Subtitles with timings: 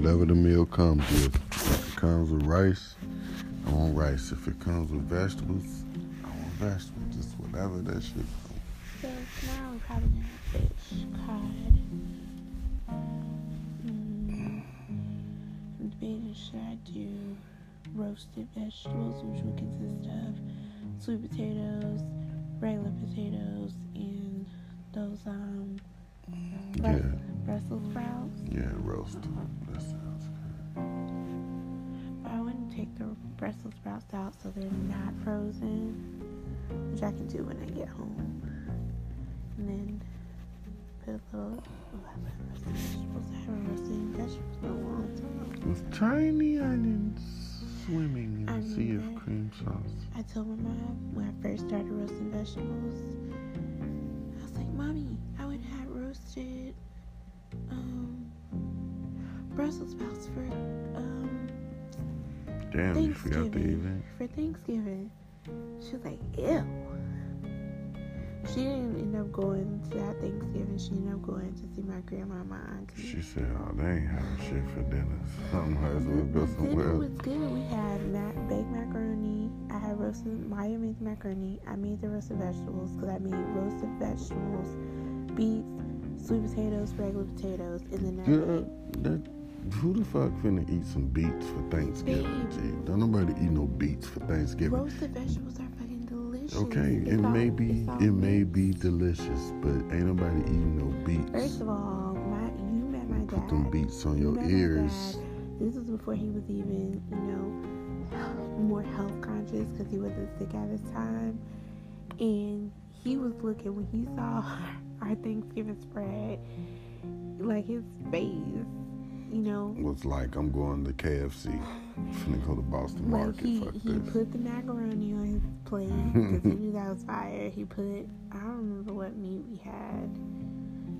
[0.00, 1.34] whatever the meal comes with.
[1.52, 2.94] If it comes with rice,
[3.66, 4.32] I want rice.
[4.32, 5.84] If it comes with vegetables,
[6.24, 7.14] I want vegetables.
[7.14, 8.24] Just whatever that shit.
[9.02, 9.08] So
[9.40, 11.74] tomorrow we're probably gonna have fish, cod.
[13.84, 14.62] Mm,
[15.80, 17.36] I'm debating should I do
[17.94, 20.34] roasted vegetables, which would consist of
[21.04, 22.00] sweet potatoes,
[22.58, 24.46] regular potatoes, and
[24.94, 25.76] those um
[26.82, 27.00] Yeah,
[27.50, 28.38] Brussels sprouts.
[28.52, 29.22] yeah, roast.
[29.22, 32.22] That sounds good.
[32.22, 35.96] But I wouldn't take the Brussels sprouts out so they're not frozen,
[36.92, 38.42] which I can do when I get home.
[39.58, 40.02] And then
[41.04, 41.60] put a little.
[41.92, 43.26] Oh, I haven't roasted vegetables.
[43.34, 45.68] I haven't roasted vegetables in a long time.
[45.68, 47.20] With tiny onions
[47.84, 50.06] swimming in I a sea of cream sauce.
[50.16, 53.02] I told my mom when I first started roasting vegetables,
[54.38, 55.09] I was like, Mommy,
[59.60, 60.40] Brussels sprouts for
[60.96, 61.50] um,
[62.72, 63.62] Damn, you forgot to Thanksgiving.
[63.72, 64.02] even.
[64.16, 65.10] For Thanksgiving.
[65.86, 66.64] She was like, ew.
[68.48, 70.78] She didn't end up going to that Thanksgiving.
[70.78, 73.02] She ended up going to see my grandma and my auntie.
[73.06, 75.20] She said, "Oh, they ain't having shit for dinner.
[75.52, 77.50] So I might as well go The somewhere else." was good.
[77.52, 79.50] We had ma- baked macaroni.
[79.70, 80.48] I had roasted.
[80.48, 81.60] Maya made the macaroni.
[81.68, 84.74] I made the roasted vegetables because I made roasted vegetables,
[85.36, 89.39] beets, sweet potatoes, regular potatoes, and then Yeah, that,
[89.74, 92.24] who the fuck finna eat some beets for Thanksgiving?
[92.50, 92.84] Babe.
[92.86, 94.78] Don't nobody eat no beets for Thanksgiving.
[94.78, 96.56] roasted vegetables are fucking delicious.
[96.56, 100.86] Okay, It's it all- may be it may be delicious, but ain't nobody eating no
[101.04, 101.30] beets.
[101.30, 103.28] First of all, my you met my dad.
[103.28, 105.18] Put them beets on You your ears.
[105.60, 110.54] This was before he was even, you know, more health conscious because he wasn't sick
[110.54, 111.38] at his time.
[112.18, 114.42] And he was looking when he saw
[115.02, 116.38] our Thanksgiving spread,
[117.38, 118.32] like his face,
[119.30, 121.46] you know, Was like I'm going to KFC.
[122.24, 123.44] Finna go to Boston like Market.
[123.46, 124.12] he Fuck he this.
[124.12, 127.48] put the macaroni on his plate because he knew that was fire.
[127.50, 130.08] He put I don't remember what meat we had,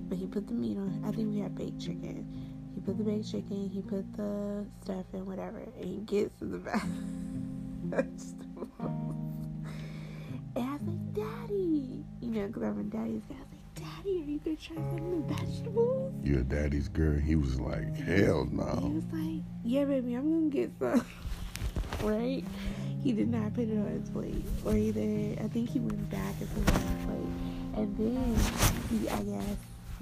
[0.09, 1.03] but he put the meat on.
[1.05, 2.25] I think we had baked chicken.
[2.75, 3.69] He put the baked chicken.
[3.69, 6.83] He put the stuff in whatever, and he gets to the back.
[6.83, 7.93] and
[10.55, 13.35] I was like, Daddy, you know, because I'm a daddy's guy.
[13.81, 16.13] I was like, Daddy, are you gonna try some of the vegetables?
[16.23, 17.19] You're a daddy's girl.
[17.19, 18.79] He was like, hell no.
[18.81, 21.05] He was like, Yeah, baby, I'm gonna get some.
[22.03, 22.43] right?
[23.03, 24.45] He did not put it on his plate.
[24.65, 27.77] Or either, I think he went back and put it on his plate.
[27.77, 28.35] And then
[28.89, 29.57] he, I guess,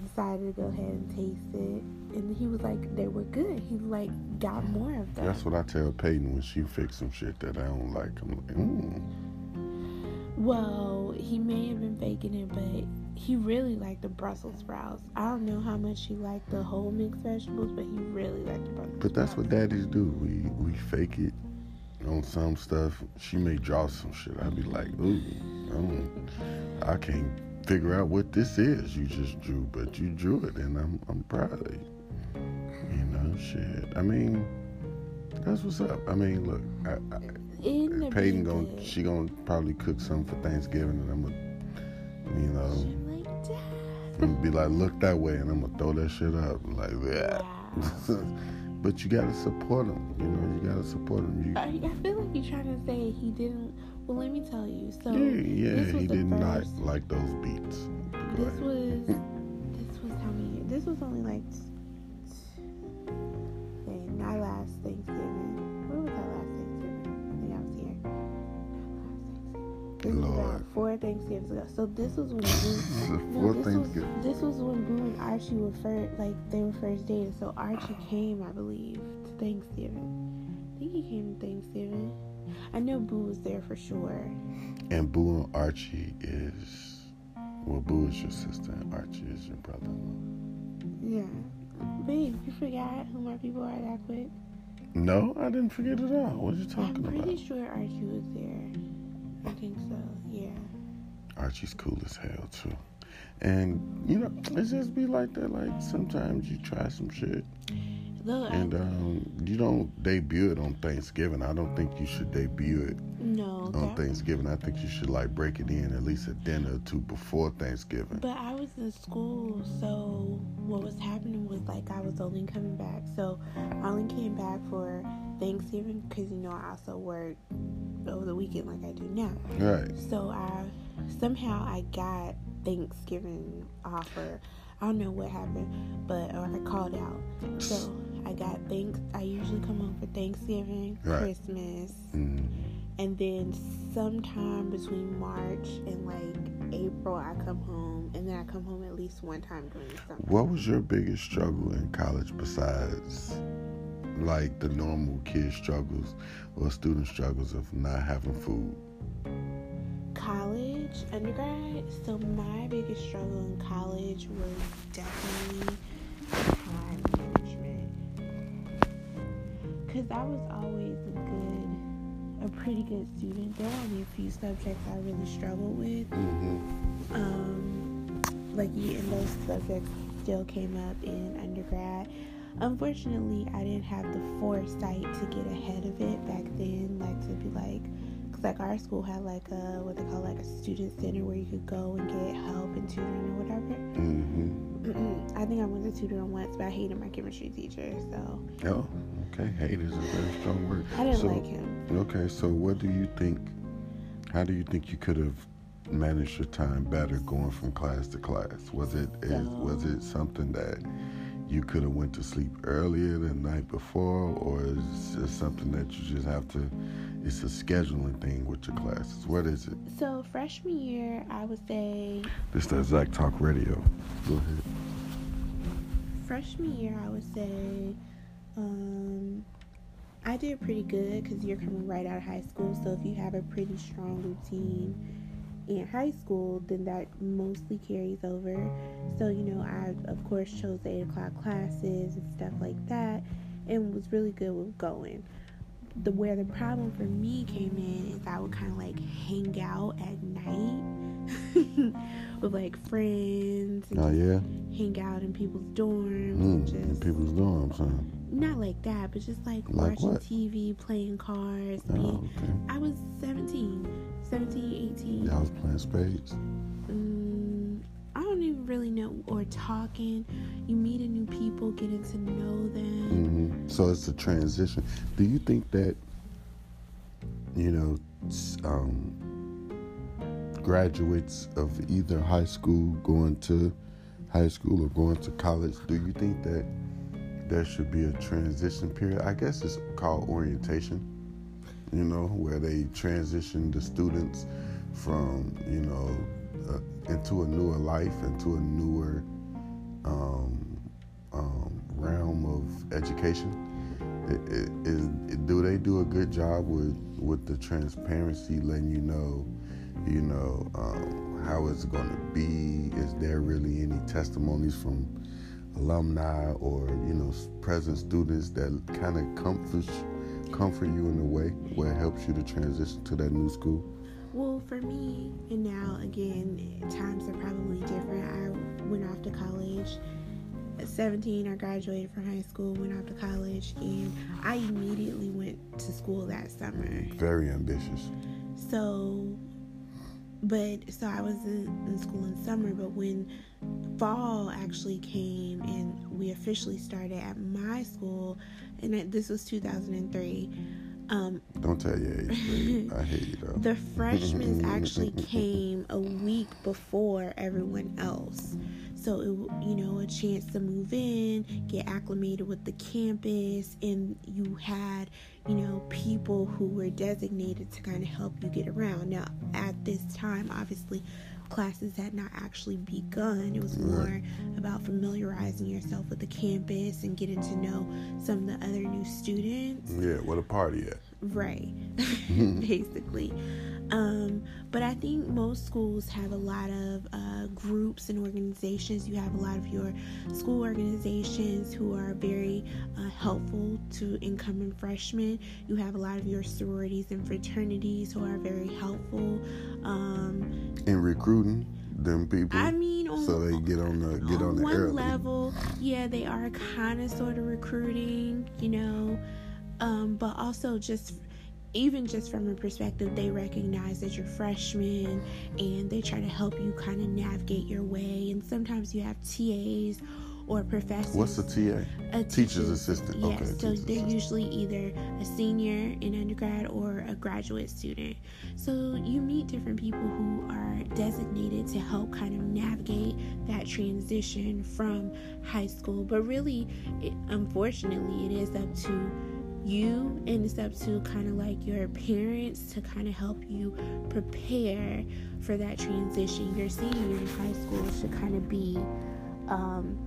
[0.08, 1.84] decided to go ahead and taste it.
[2.18, 3.62] And he was like, They were good.
[3.70, 4.10] He, like,
[4.40, 5.26] got more of them.
[5.26, 8.12] That's what I tell Peyton when she fix some shit that I don't like.
[8.22, 9.02] I'm like, mm.
[10.40, 12.86] Well, he may have been faking it, but
[13.16, 15.04] he really liked the Brussels sprouts.
[15.18, 18.64] I don't know how much he liked the whole mixed vegetables, but he really liked
[18.64, 19.50] the Brussels But that's sprouts.
[19.50, 20.06] what daddies do.
[20.22, 21.34] We we fake it
[22.08, 23.04] on some stuff.
[23.20, 24.34] She may draw some shit.
[24.42, 25.22] I'd be like, ooh,
[25.68, 26.30] I, don't,
[26.84, 27.30] I can't
[27.68, 28.96] figure out what this is.
[28.96, 31.82] You just drew, but you drew it, and I'm I'm proud of you.
[32.92, 33.92] You know, shit.
[33.98, 34.46] I mean,
[35.42, 36.00] that's what's up.
[36.08, 37.20] I mean, look, I, I,
[37.64, 42.48] Ended up Peyton gonna she gonna probably cook something for Thanksgiving, and I'm gonna, you
[42.54, 43.58] know, She like, Dad.
[44.22, 46.92] I'm gonna be like, look that way, and I'm gonna throw that shit up, like
[47.04, 47.42] that.
[47.42, 48.26] Wow.
[48.82, 50.16] but you gotta support them.
[50.20, 51.44] You know, you gotta support them.
[51.46, 53.74] You, I, I feel like you're trying to say he didn't.
[54.08, 54.92] Well, let me tell you.
[55.04, 57.78] So yeah, yeah, he the did not like those beets.
[58.38, 58.62] Go This ahead.
[58.64, 59.08] was
[59.78, 60.64] this was how many?
[60.68, 61.44] This was only like
[63.86, 65.39] say not last Thanksgiving.
[70.06, 70.22] Not last Thanksgiving.
[70.22, 70.56] Was Lord.
[70.56, 71.66] about four Thanksgivings ago.
[71.76, 75.56] So this was when The Boo, no, this was this was when Boo and Archie
[75.56, 77.36] were first like they were first dating.
[77.40, 80.74] So Archie came, I believe, to Thanksgiving.
[80.76, 82.14] I think he came to Thanksgiving.
[82.74, 84.22] I know Boo was there for sure.
[84.90, 87.00] And Boo and Archie is
[87.66, 91.20] well, Boo is your sister, and Archie is your brother-in-law.
[91.20, 92.06] Yeah.
[92.06, 94.28] Babe, you forgot who my people are that quick?
[94.96, 96.32] No, I didn't forget at all.
[96.32, 97.14] What are you talking about?
[97.14, 97.46] I'm pretty about?
[97.46, 98.89] sure Archie was there.
[99.46, 99.98] I think so,
[100.32, 100.50] yeah.
[101.38, 102.76] Archie's cool as hell too.
[103.42, 105.52] And you know, it just be like that.
[105.52, 107.46] Like sometimes you try some shit,
[108.26, 111.42] Look, and um, you don't debut it on Thanksgiving.
[111.42, 114.46] I don't think you should debut it no, on Thanksgiving.
[114.48, 117.52] I think you should like break it in at least a dinner or two before
[117.52, 118.18] Thanksgiving.
[118.18, 122.76] but I was in school, so what was happening was like I was only coming
[122.76, 123.04] back.
[123.16, 125.02] So I only came back for
[125.40, 127.36] Thanksgiving because you know I also work
[128.08, 129.32] over the weekend like I do now.
[129.58, 129.92] Right.
[130.10, 130.64] So I
[131.20, 134.40] somehow I got Thanksgiving offer.
[134.82, 137.62] I don't know what happened, but or I called out.
[137.62, 137.96] So
[138.26, 139.00] I got thanks.
[139.14, 141.20] I usually come home for Thanksgiving, right.
[141.20, 142.48] Christmas, mm.
[142.98, 143.54] and then
[143.94, 148.96] sometime between March and like April, I come home, and then I come home at
[148.96, 150.20] least one time during the summer.
[150.20, 153.36] What was your biggest struggle in college besides?
[154.26, 156.16] Like the normal kid struggles
[156.56, 158.76] or student struggles of not having food?
[160.14, 161.84] College, undergrad.
[162.06, 164.52] So my biggest struggle in college was
[164.94, 165.78] definitely
[166.32, 167.90] time management.
[169.88, 173.58] Cause I was always a good, a pretty good student.
[173.58, 176.10] There were only a few subjects I really struggled with.
[176.10, 177.16] Mm-hmm.
[177.16, 178.22] Um,
[178.56, 179.90] like and those subjects
[180.24, 182.08] still came up in undergrad
[182.62, 187.34] Unfortunately, I didn't have the foresight to get ahead of it back then, like to
[187.36, 187.84] be like,
[188.32, 191.36] cause like our school had like a what they call like a student center where
[191.36, 193.76] you could go and get help and tutoring or whatever.
[194.00, 195.38] Mm-hmm.
[195.38, 197.94] I think I went to tutoring once, but I hated my chemistry teacher.
[198.12, 198.40] So.
[198.66, 198.88] Oh,
[199.32, 199.52] okay.
[199.58, 200.86] Hate is a very strong word.
[200.98, 201.88] I didn't so, like him.
[201.92, 203.40] Okay, so what do you think?
[204.34, 205.36] How do you think you could have
[205.90, 208.72] managed your time better going from class to class?
[208.72, 210.84] Was it so, is, was it something that
[211.50, 215.92] you could have went to sleep earlier the night before, or is it something that
[215.92, 216.70] you just have to?
[217.26, 219.26] It's a scheduling thing with your classes.
[219.26, 219.78] What is it?
[219.98, 222.22] So freshman year, I would say.
[222.54, 223.84] This is Zach Talk Radio.
[224.28, 224.64] Go ahead.
[226.28, 227.96] Freshman year, I would say.
[228.56, 229.44] Um,
[230.26, 232.80] I did pretty good because you're coming right out of high school.
[232.84, 234.94] So if you have a pretty strong routine
[235.70, 238.56] in high school, then that mostly carries over.
[239.18, 243.22] So, you know, I of course chose the 8 o'clock classes and stuff like that
[243.68, 245.24] and was really good with going.
[246.04, 249.60] The where the problem for me came in is I would kind of like hang
[249.62, 250.84] out at night
[252.42, 253.88] with like friends.
[253.98, 254.40] oh yeah.
[254.78, 256.38] Hang out in people's dorms.
[256.38, 258.04] Mm, just, in people's dorms, huh?
[258.32, 260.22] Not like that, but just like, like watching what?
[260.22, 261.84] TV, playing cards.
[261.90, 262.54] Oh, being, okay.
[262.70, 265.26] I was 17 17, 18.
[265.26, 266.34] Y'all was playing spades?
[266.34, 267.19] Mm,
[268.16, 269.16] I don't even really know.
[269.28, 270.26] Or talking.
[270.68, 273.10] You meet a new people, getting to know them.
[273.10, 273.70] Mm-hmm.
[273.70, 274.84] So it's a transition.
[275.16, 275.96] Do you think that,
[277.56, 277.98] you know,
[278.64, 279.16] um,
[280.62, 283.72] graduates of either high school going to
[284.32, 286.66] high school or going to college, do you think that
[287.50, 289.22] there should be a transition period?
[289.22, 291.20] I guess it's called orientation
[291.92, 294.46] you know, where they transition the students
[294.94, 296.16] from, you know,
[297.10, 299.24] into a newer life, into a newer
[300.06, 300.80] um,
[301.34, 303.52] um, realm of education.
[305.46, 309.46] do they do a good job with with the transparency, letting you know,
[310.08, 312.96] you know, um, how it's going to be?
[312.98, 315.08] Is there really any testimonies from
[315.76, 319.90] alumni or you know present students that kind of comforts
[320.52, 323.84] comfort you in a way where it helps you to transition to that new school?
[324.34, 328.26] Well, for me, and now again, times are probably different.
[328.26, 329.98] I went off to college
[330.80, 331.52] at 17.
[331.52, 336.28] I graduated from high school, went off to college, and I immediately went to school
[336.28, 336.88] that summer.
[337.16, 338.12] Very ambitious.
[338.70, 339.36] So,
[340.44, 343.28] but so I was in, in school in summer, but when
[343.98, 348.38] fall actually came and we officially started at my school,
[348.84, 350.50] and this was 2003.
[351.10, 352.30] Um, Don't tell your age,
[352.96, 353.54] I hate you though.
[353.58, 358.56] The freshmen actually came a week before everyone else.
[358.96, 364.18] So, it, you know, a chance to move in, get acclimated with the campus, and
[364.26, 365.10] you had,
[365.48, 369.10] you know, people who were designated to kind of help you get around.
[369.10, 371.02] Now, at this time, obviously,
[371.50, 373.54] classes had not actually begun.
[373.56, 374.22] It was more
[374.58, 377.88] about familiarizing yourself with the campus and getting to know
[378.24, 379.92] some of the other new students.
[379.92, 380.98] Yeah, what a party at.
[381.22, 381.70] Right,
[382.60, 383.34] basically.
[383.92, 389.08] Um, but I think most schools have a lot of uh, groups and organizations.
[389.10, 389.94] You have a lot of your
[390.34, 392.64] school organizations who are very
[392.98, 395.40] uh, helpful to incoming freshmen.
[395.68, 399.42] You have a lot of your sororities and fraternities who are very helpful.
[399.84, 401.66] Um, in recruiting
[402.04, 402.60] them people.
[402.60, 404.94] I mean, on, so they get on the get on, on the one early.
[404.94, 405.54] level.
[405.80, 409.20] Yeah, they are kind of sort of recruiting, you know,
[409.80, 411.14] um, but also just
[411.74, 415.22] even just from a perspective, they recognize that you're freshmen
[415.58, 418.32] and they try to help you kind of navigate your way.
[418.32, 420.02] And sometimes you have TAs
[420.48, 421.14] or professors.
[421.16, 421.86] What's a TA?
[422.12, 423.18] A Teacher's assistant.
[423.20, 424.10] Yeah, Okay, so they're assistant.
[424.10, 428.18] usually either a senior in undergrad or a graduate student.
[428.56, 428.72] So
[429.04, 433.16] you meet different people who are designated to help kind of navigate
[433.48, 435.12] that transition from
[435.46, 436.04] high school.
[436.04, 436.68] But really,
[437.00, 439.12] it, unfortunately, it is up to
[439.70, 443.76] you and it's up to kind of like your parents to kind of help you
[444.10, 445.04] prepare
[445.42, 446.56] for that transition.
[446.58, 448.78] Your senior year in high school should kind of be
[449.48, 449.98] um,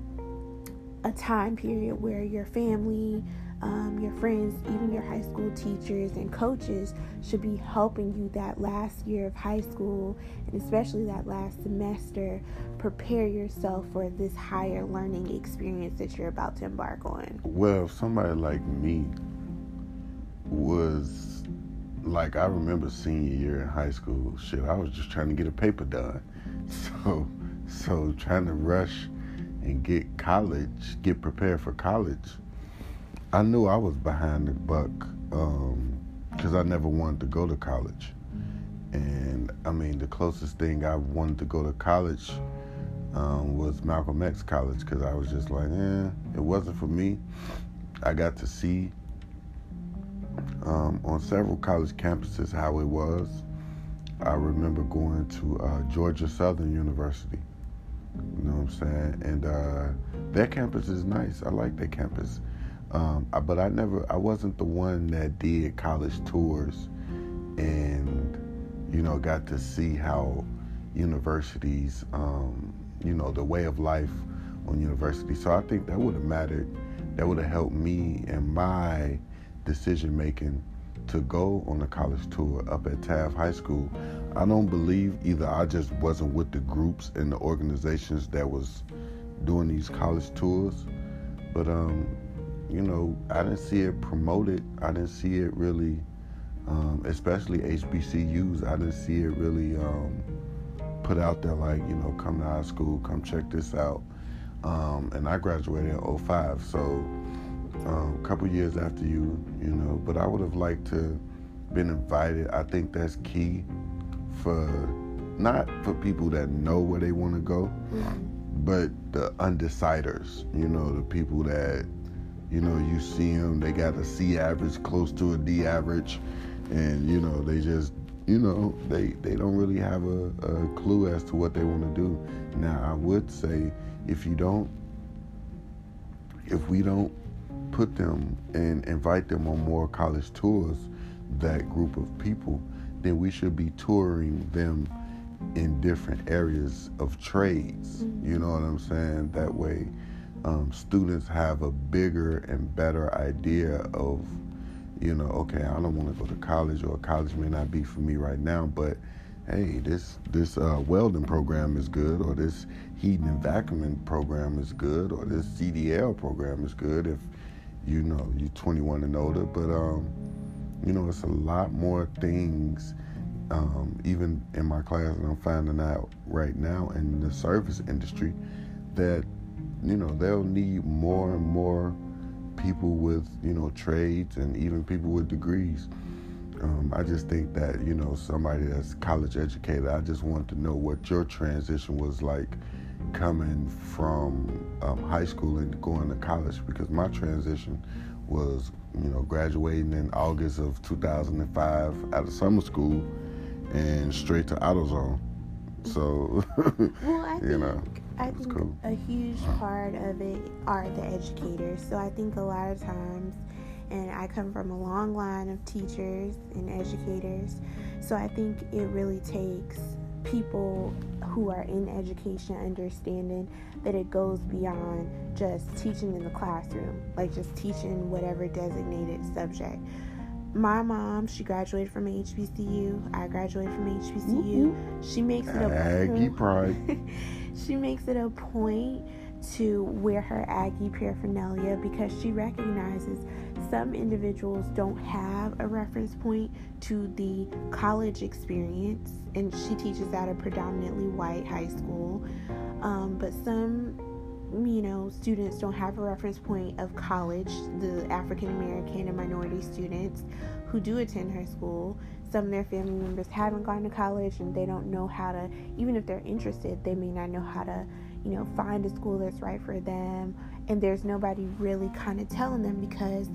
[1.04, 3.22] a time period where your family,
[3.62, 8.60] um, your friends, even your high school teachers and coaches should be helping you that
[8.60, 10.16] last year of high school
[10.50, 12.42] and especially that last semester
[12.78, 17.40] prepare yourself for this higher learning experience that you're about to embark on.
[17.44, 19.06] Well, if somebody like me
[20.52, 21.44] was
[22.02, 25.46] like I remember senior year in high school, shit, I was just trying to get
[25.46, 26.22] a paper done.
[26.68, 27.26] So
[27.66, 29.08] so trying to rush
[29.62, 32.36] and get college, get prepared for college.
[33.32, 34.90] I knew I was behind the buck
[36.36, 38.12] because I never wanted to go to college.
[38.92, 42.30] And I mean, the closest thing I wanted to go to college
[43.14, 47.18] um, was Malcolm X College because I was just like, eh, it wasn't for me.
[48.02, 48.90] I got to see
[50.64, 53.28] um, on several college campuses how it was.
[54.20, 57.38] I remember going to uh, Georgia Southern University.
[58.38, 59.22] You know what I'm saying?
[59.24, 59.88] And uh,
[60.32, 61.42] their campus is nice.
[61.44, 62.40] I like their campus.
[62.92, 66.88] Um, I- but I never, I wasn't the one that did college tours
[67.58, 68.36] and,
[68.92, 70.44] you know, got to see how
[70.94, 72.72] universities, um,
[73.04, 74.10] you know, the way of life
[74.68, 75.34] on university.
[75.34, 76.68] So I think that would have mattered.
[77.16, 79.18] That would have helped me and my
[79.64, 80.62] decision making
[81.08, 83.90] to go on a college tour up at Taft High School.
[84.36, 88.82] I don't believe either I just wasn't with the groups and the organizations that was
[89.44, 90.86] doing these college tours,
[91.52, 92.06] but um,
[92.70, 94.64] you know, I didn't see it promoted.
[94.80, 96.00] I didn't see it really,
[96.66, 98.66] um, especially HBCUs.
[98.66, 100.22] I didn't see it really um,
[101.02, 104.02] put out there like, you know, come to our school, come check this out.
[104.64, 107.04] Um, and I graduated in 05, so
[107.86, 110.00] um, a couple years after you, you know.
[110.04, 111.18] But I would have liked to
[111.72, 112.48] been invited.
[112.48, 113.64] I think that's key
[114.42, 114.66] for
[115.38, 117.70] not for people that know where they want to go,
[118.64, 120.44] but the undeciders.
[120.54, 121.86] You know, the people that
[122.50, 126.20] you know you see them, they got a C average close to a D average,
[126.70, 127.92] and you know they just
[128.26, 131.82] you know they they don't really have a, a clue as to what they want
[131.94, 132.26] to do.
[132.56, 133.72] Now I would say
[134.06, 134.70] if you don't
[136.46, 137.12] if we don't
[137.72, 140.76] put them and invite them on more college tours,
[141.38, 142.60] that group of people,
[143.00, 144.88] then we should be touring them
[145.54, 148.02] in different areas of trades.
[148.22, 149.30] You know what I'm saying?
[149.32, 149.88] That way,
[150.44, 154.26] um, students have a bigger and better idea of,
[155.00, 157.82] you know, okay, I don't want to go to college, or college may not be
[157.82, 158.96] for me right now, but
[159.48, 164.72] hey, this this uh, welding program is good, or this heating and vacuuming program is
[164.72, 167.18] good, or this CDL program is good if
[167.86, 169.44] you know you're 21 and older.
[169.44, 170.08] But um,
[170.84, 172.94] you know, it's a lot more things.
[173.50, 178.32] Um, even in my class, and I'm finding out right now in the service industry
[178.94, 179.24] that
[179.82, 181.94] you know they'll need more and more
[182.56, 185.88] people with you know trades and even people with degrees.
[186.62, 189.88] Um, I just think that you know somebody that's college educated.
[189.88, 192.56] I just want to know what your transition was like
[193.12, 197.82] coming from um, high school and going to college because my transition
[198.26, 203.04] was you know graduating in August of 2005 out of summer school
[203.72, 205.18] and straight to AutoZone.
[205.84, 206.44] So
[207.02, 207.82] Well, I think, you know
[208.18, 208.76] I think cool.
[208.84, 211.84] a huge part of it are the educators.
[211.88, 213.34] So I think a lot of times,
[213.90, 217.60] and I come from a long line of teachers and educators,
[218.00, 219.80] so I think it really takes
[220.24, 220.94] people
[221.26, 223.48] who are in education understanding
[223.84, 229.78] that it goes beyond just teaching in the classroom, like just teaching whatever designated subject.
[230.54, 233.16] My mom, she graduated from HBCU.
[233.16, 234.66] I graduated from HBCU.
[234.66, 235.02] Mm-hmm.
[235.02, 237.00] She makes it a Aggie pride.
[237.66, 239.02] she makes it a point
[239.54, 243.26] to wear her Aggie paraphernalia because she recognizes
[243.70, 250.28] some individuals don't have a reference point to the college experience, and she teaches at
[250.28, 252.24] a predominantly white high school.
[252.82, 253.96] Um, but some,
[254.52, 259.62] you know, students don't have a reference point of college, the African American and minority
[259.62, 260.24] students
[260.66, 261.96] who do attend her school.
[262.30, 265.50] Some of their family members haven't gone to college and they don't know how to,
[265.76, 267.86] even if they're interested, they may not know how to,
[268.24, 270.34] you know, find a school that's right for them.
[270.68, 273.28] And there's nobody really kind of telling them because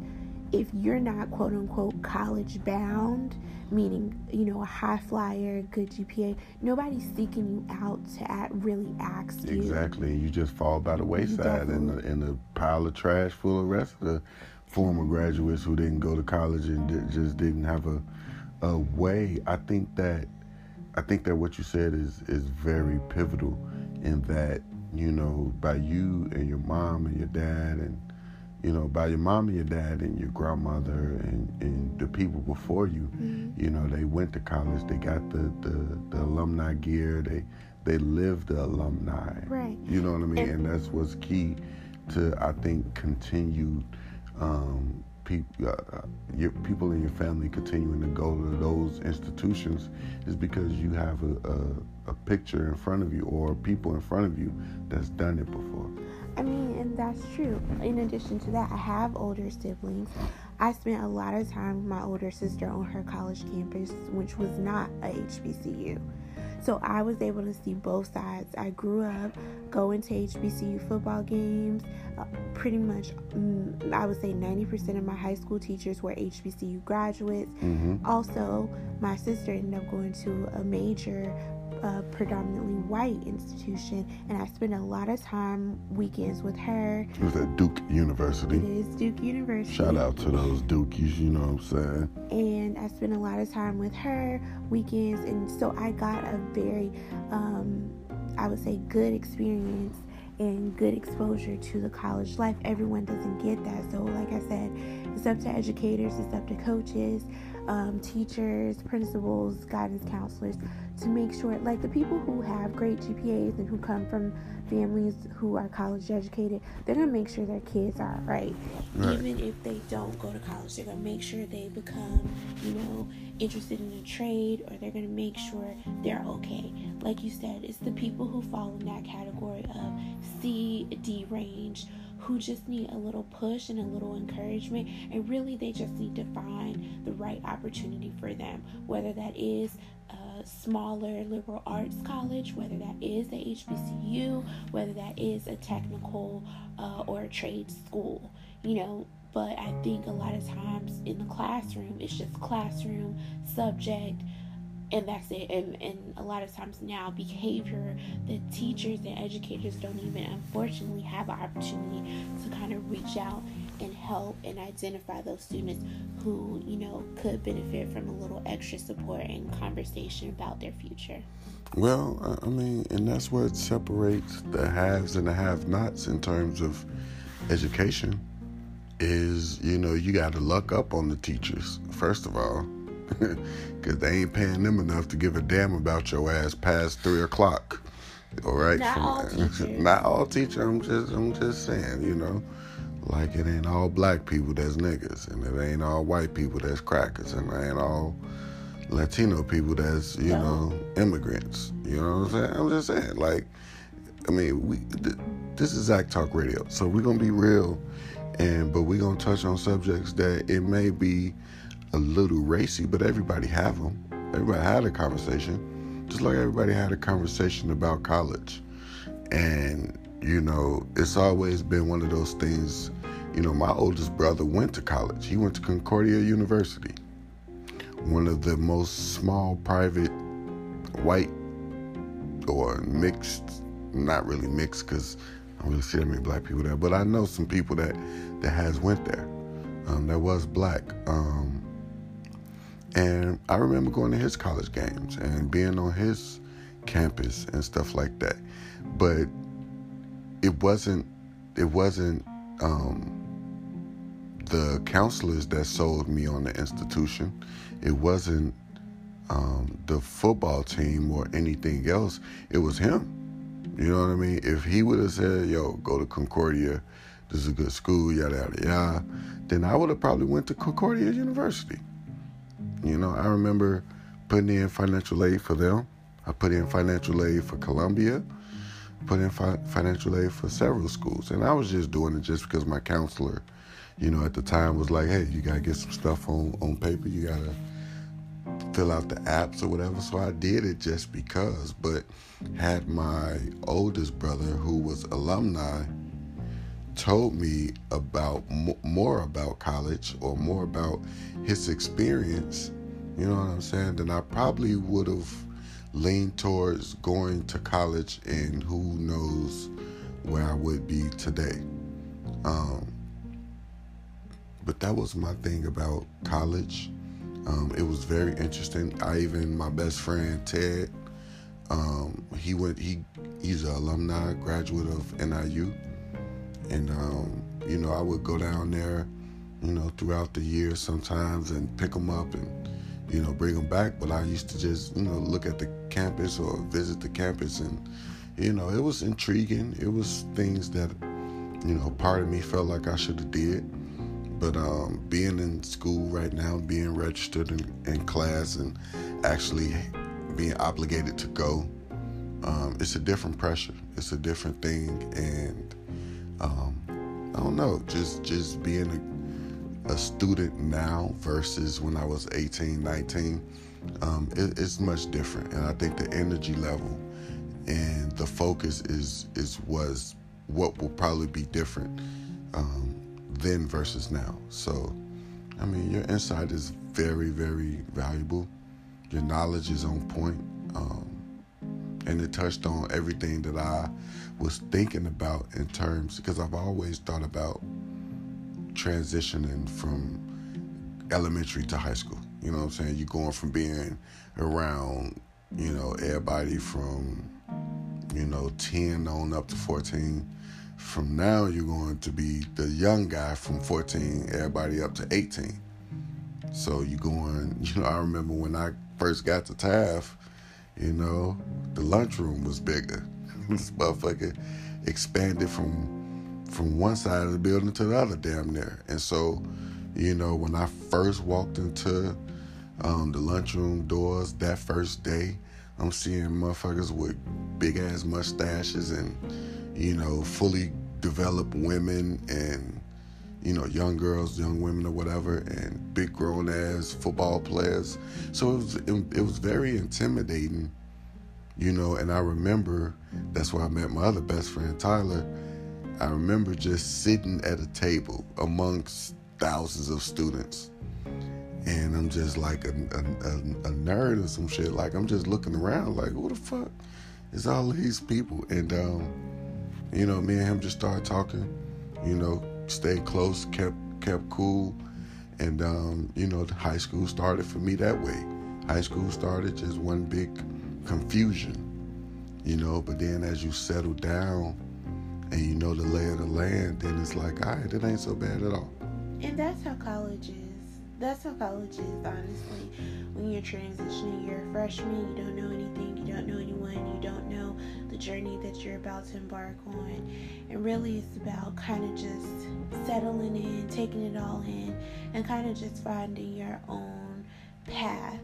[0.51, 3.36] if you're not quote unquote college bound,
[3.70, 8.96] meaning, you know, a high flyer, good GPA, nobody's seeking you out to at, really
[9.00, 9.58] ask you.
[9.58, 10.15] Exactly.
[10.15, 13.67] You just fall by the wayside in a, in a pile of trash full of
[13.67, 14.22] rest of the
[14.67, 18.01] former graduates who didn't go to college and did, just didn't have a,
[18.62, 19.39] a way.
[19.46, 20.27] I think that
[20.96, 23.58] I think that what you said is is very pivotal
[24.01, 24.62] in that
[24.94, 28.00] you know by you and your mom and your dad and
[28.63, 32.39] you know by your mom and your dad and your grandmother and, and the people
[32.41, 33.50] before you mm-hmm.
[33.62, 37.44] you know they went to college they got the, the, the alumni gear they
[37.86, 39.39] they lived the alumni.
[39.48, 39.77] Right.
[39.88, 40.50] You know what i mean?
[40.50, 41.56] And, and that's what's key
[42.13, 43.84] to i think continued
[44.39, 46.02] um, people, uh,
[46.36, 49.90] your people in your family continuing to go to those institutions
[50.26, 54.00] is because you have a, a, a, picture in front of you or people in
[54.00, 54.52] front of you
[54.88, 55.92] that's done it before.
[56.38, 57.62] I mean, and that's true.
[57.82, 60.10] In addition to that, I have older siblings.
[60.60, 64.38] I spent a lot of time with my older sister on her college campus, which
[64.38, 66.00] was not a HBCU.
[66.62, 68.54] So I was able to see both sides.
[68.58, 69.32] I grew up
[69.70, 71.84] going to HBCU football games.
[72.18, 76.84] Uh, pretty much, mm, I would say 90% of my high school teachers were HBCU
[76.84, 77.52] graduates.
[77.62, 78.06] Mm-hmm.
[78.06, 81.34] Also, my sister ended up going to a major
[81.84, 87.08] a predominantly white institution, and I spent a lot of time weekends with her.
[87.10, 88.58] It was at Duke University.
[88.58, 89.76] It is Duke University.
[89.76, 92.10] Shout out to those Dukies, you know what I'm saying?
[92.32, 96.38] And I spent a lot of time with her weekends, and so I got a
[96.52, 96.92] very,
[97.32, 97.92] um,
[98.38, 99.98] I would say, good experience
[100.40, 102.56] and good exposure to the college life.
[102.64, 103.92] Everyone doesn't get that.
[103.92, 104.72] So, like I said,
[105.16, 107.26] it's up to educators, it's up to coaches,
[107.68, 110.56] um, teachers, principals, guidance counselors
[111.02, 114.34] to make sure, like the people who have great GPAs and who come from
[114.70, 118.56] families who are college educated, they're gonna make sure their kids are right.
[118.96, 119.14] right.
[119.14, 122.28] Even if they don't go to college, they're gonna make sure they become,
[122.64, 123.08] you know,
[123.40, 126.74] interested in a trade or they're gonna make sure they're okay.
[127.02, 130.00] Like you said, it's the people who fall in that category of
[130.42, 131.86] C, D range
[132.28, 134.86] who just need a little push and a little encouragement.
[135.13, 139.78] And really, they just need to find the right opportunity for them, whether that is
[140.10, 146.44] a smaller liberal arts college, whether that is a HBCU, whether that is a technical
[146.78, 148.30] uh, or a trade school,
[148.62, 149.08] you know.
[149.34, 153.18] But I think a lot of times in the classroom, it's just classroom
[153.56, 154.22] subject
[154.91, 155.50] and that's it.
[155.50, 157.97] And, and a lot of times now behavior
[158.28, 163.43] the teachers and educators don't even unfortunately have an opportunity to kind of reach out
[163.80, 165.84] and help and identify those students
[166.23, 171.21] who you know could benefit from a little extra support and conversation about their future.
[171.76, 176.62] Well i mean and that's what separates the haves and the have nots in terms
[176.62, 176.86] of
[177.50, 178.19] education
[179.00, 182.65] is you know you got to luck up on the teachers first of all
[183.82, 187.22] because they ain't paying them enough to give a damn about your ass past three
[187.22, 187.82] o'clock.
[188.46, 189.62] All right, not all teachers.
[189.62, 190.58] not all teachers.
[190.58, 192.44] I'm just, I'm just saying, you know,
[193.04, 196.82] like it ain't all black people that's niggas, and it ain't all white people that's
[196.82, 198.16] crackers, and it ain't all
[198.90, 200.70] Latino people that's, you no.
[200.70, 201.74] know, immigrants.
[201.84, 202.54] You know what I'm saying?
[202.56, 203.46] I'm just saying, like,
[204.28, 204.78] I mean, we.
[205.02, 205.16] Th-
[205.58, 207.80] this is Zach Talk Radio, so we're gonna be real,
[208.38, 211.34] and but we're gonna touch on subjects that it may be
[211.93, 214.04] a little racy, but everybody have them.
[214.34, 218.62] Everybody had a conversation, just like everybody had a conversation about college.
[219.32, 222.91] And you know, it's always been one of those things.
[223.36, 225.26] You know, my oldest brother went to college.
[225.26, 226.95] He went to Concordia University,
[228.02, 230.12] one of the most small private
[231.04, 231.30] white
[232.47, 235.17] or mixed, not really mixed because
[235.60, 237.95] I don't really see that many black people there, but I know some people that
[238.41, 239.28] that has went there.
[239.88, 240.84] Um, that was black.
[241.08, 241.57] Um,
[242.98, 246.40] and I remember going to his college games and being on his
[246.88, 248.38] campus and stuff like that.
[248.98, 249.28] But
[250.42, 251.06] it wasn't
[251.56, 252.26] it wasn't
[252.60, 253.14] um,
[254.46, 257.32] the counselors that sold me on the institution.
[257.84, 258.56] It wasn't
[259.30, 262.20] um, the football team or anything else.
[262.50, 263.14] It was him.
[263.78, 264.40] You know what I mean?
[264.42, 266.82] If he would have said, "Yo, go to Concordia.
[267.30, 268.12] This is a good school.
[268.12, 269.06] Yada yada yada,"
[269.50, 271.78] then I would have probably went to Concordia University.
[272.88, 273.84] You know, I remember
[274.30, 275.88] putting in financial aid for them.
[276.26, 278.21] I put in financial aid for Columbia,
[279.06, 281.32] put in fi- financial aid for several schools.
[281.32, 283.41] And I was just doing it just because my counselor,
[283.97, 286.58] you know, at the time was like, hey, you got to get some stuff on,
[286.62, 287.08] on paper.
[287.08, 287.54] You got to
[288.73, 290.00] fill out the apps or whatever.
[290.02, 291.73] So I did it just because.
[291.73, 292.04] But
[292.58, 295.84] had my oldest brother, who was alumni,
[296.98, 298.44] told me about
[298.84, 301.00] more about college or more about
[301.46, 302.72] his experience,
[303.18, 305.32] you know what I'm saying, then I probably would have
[305.94, 309.70] leaned towards going to college and who knows
[310.24, 311.62] where I would be today.
[312.44, 312.86] Um,
[314.66, 316.90] but that was my thing about college.
[317.48, 319.02] Um, it was very interesting.
[319.02, 320.92] I even my best friend Ted,
[321.70, 323.06] um, he went he
[323.42, 325.74] he's an alumni graduate of NIU,
[326.69, 329.08] and um, you know I would go down there,
[329.62, 332.69] you know throughout the year sometimes and pick them up and
[333.10, 333.99] you know bring them back.
[333.99, 337.60] But I used to just you know look at the campus or visit the campus
[337.60, 337.89] and
[338.38, 339.75] you know it was intriguing.
[339.80, 340.91] It was things that
[341.65, 343.69] you know part of me felt like I should have did
[344.39, 348.77] but um, being in school right now, being registered in, in class, and
[349.23, 349.73] actually
[350.36, 351.67] being obligated to go,
[352.43, 353.73] um, it's a different pressure.
[353.95, 355.73] It's a different thing, and
[356.41, 357.82] um, I don't know.
[357.88, 358.89] Just just being
[359.88, 363.41] a, a, student now versus when I was 18, 19,
[364.02, 365.54] um, it, it's much different.
[365.54, 366.97] And I think the energy level
[367.67, 370.15] and the focus is is was
[370.47, 372.00] what will probably be different.
[372.54, 372.95] Um,
[373.39, 374.38] then versus now.
[374.50, 374.95] So,
[375.62, 378.47] I mean, your insight is very, very valuable.
[379.12, 380.39] Your knowledge is on point.
[380.76, 381.08] Um,
[382.08, 383.89] and it touched on everything that I
[384.39, 387.62] was thinking about in terms, because I've always thought about
[388.73, 392.19] transitioning from elementary to high school.
[392.41, 392.95] You know what I'm saying?
[392.95, 393.97] You're going from being
[394.38, 395.19] around,
[395.56, 397.30] you know, everybody from,
[398.13, 400.28] you know, 10 on up to 14
[400.78, 405.60] from now you're going to be the young guy from 14 everybody up to 18
[406.54, 410.15] so you're going you know i remember when i first got to taft
[410.80, 411.36] you know
[411.73, 413.04] the lunchroom was bigger
[413.50, 414.36] this motherfucker
[414.86, 419.42] expanded from from one side of the building to the other damn near and so
[419.96, 422.16] you know when i first walked into
[422.82, 425.38] um, the lunchroom doors that first day
[425.80, 427.18] i'm seeing motherfuckers with
[427.60, 429.16] big ass mustaches and
[429.78, 432.82] you know, fully developed women and,
[433.44, 438.00] you know, young girls, young women or whatever, and big grown ass football players.
[438.32, 440.72] So it was, it, it was very intimidating,
[441.58, 442.96] you know, and I remember
[443.34, 445.26] that's where I met my other best friend, Tyler.
[446.00, 450.70] I remember just sitting at a table amongst thousands of students.
[451.65, 453.36] And I'm just like a, a, a,
[453.70, 454.72] a nerd or some shit.
[454.72, 456.72] Like, I'm just looking around, like, who the fuck
[457.34, 458.46] is all these people?
[458.50, 459.13] And, um,
[459.91, 461.54] you know, me and him just started talking.
[462.06, 464.76] You know, stayed close, kept kept cool,
[465.39, 468.26] and um, you know, high school started for me that way.
[468.67, 470.30] High school started just one big
[470.88, 472.82] confusion, you know.
[472.82, 474.56] But then as you settle down
[475.32, 478.00] and you know the lay of the land, then it's like, all right, it ain't
[478.00, 478.73] so bad at all.
[479.21, 480.47] And that's how college is
[481.00, 482.71] that's how college is, honestly.
[483.13, 487.00] When you're transitioning, you're a freshman, you don't know anything, you don't know anyone, you
[487.02, 487.56] don't know
[487.89, 490.12] the journey that you're about to embark on.
[490.50, 494.76] And really, it's about kind of just settling in, taking it all in,
[495.13, 497.26] and kind of just finding your own
[497.65, 498.19] path,